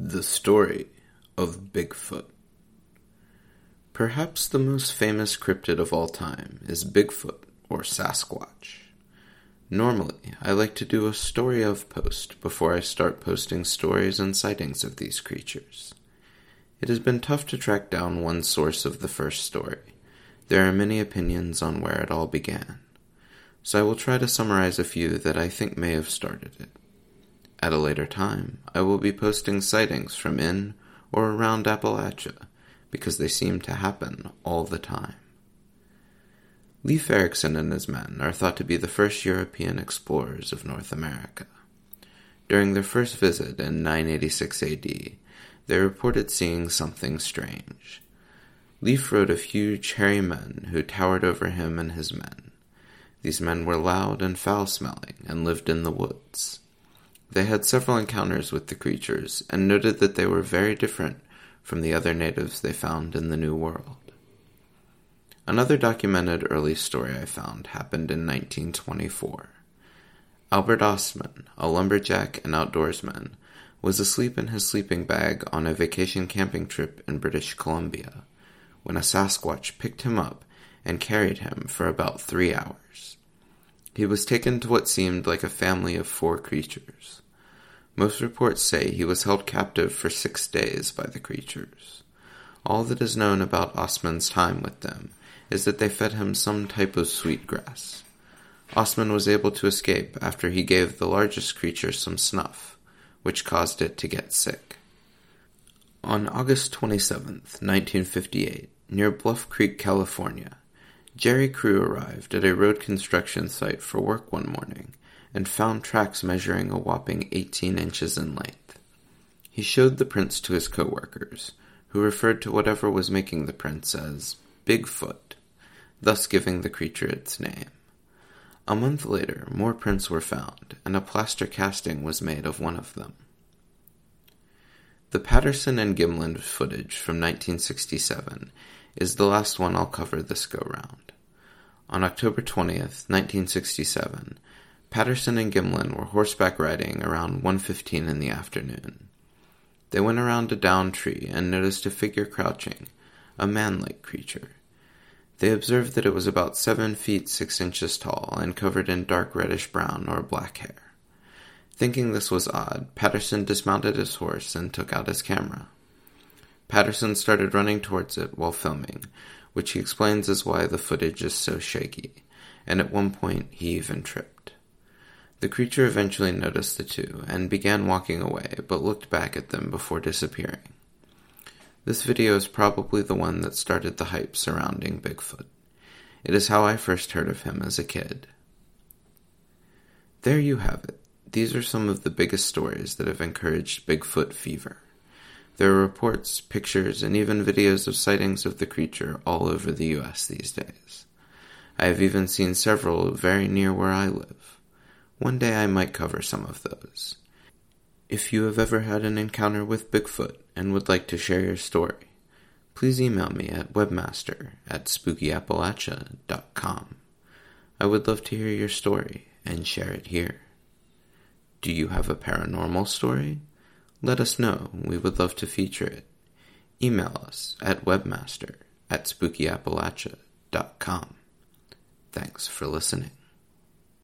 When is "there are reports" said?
195.58-196.40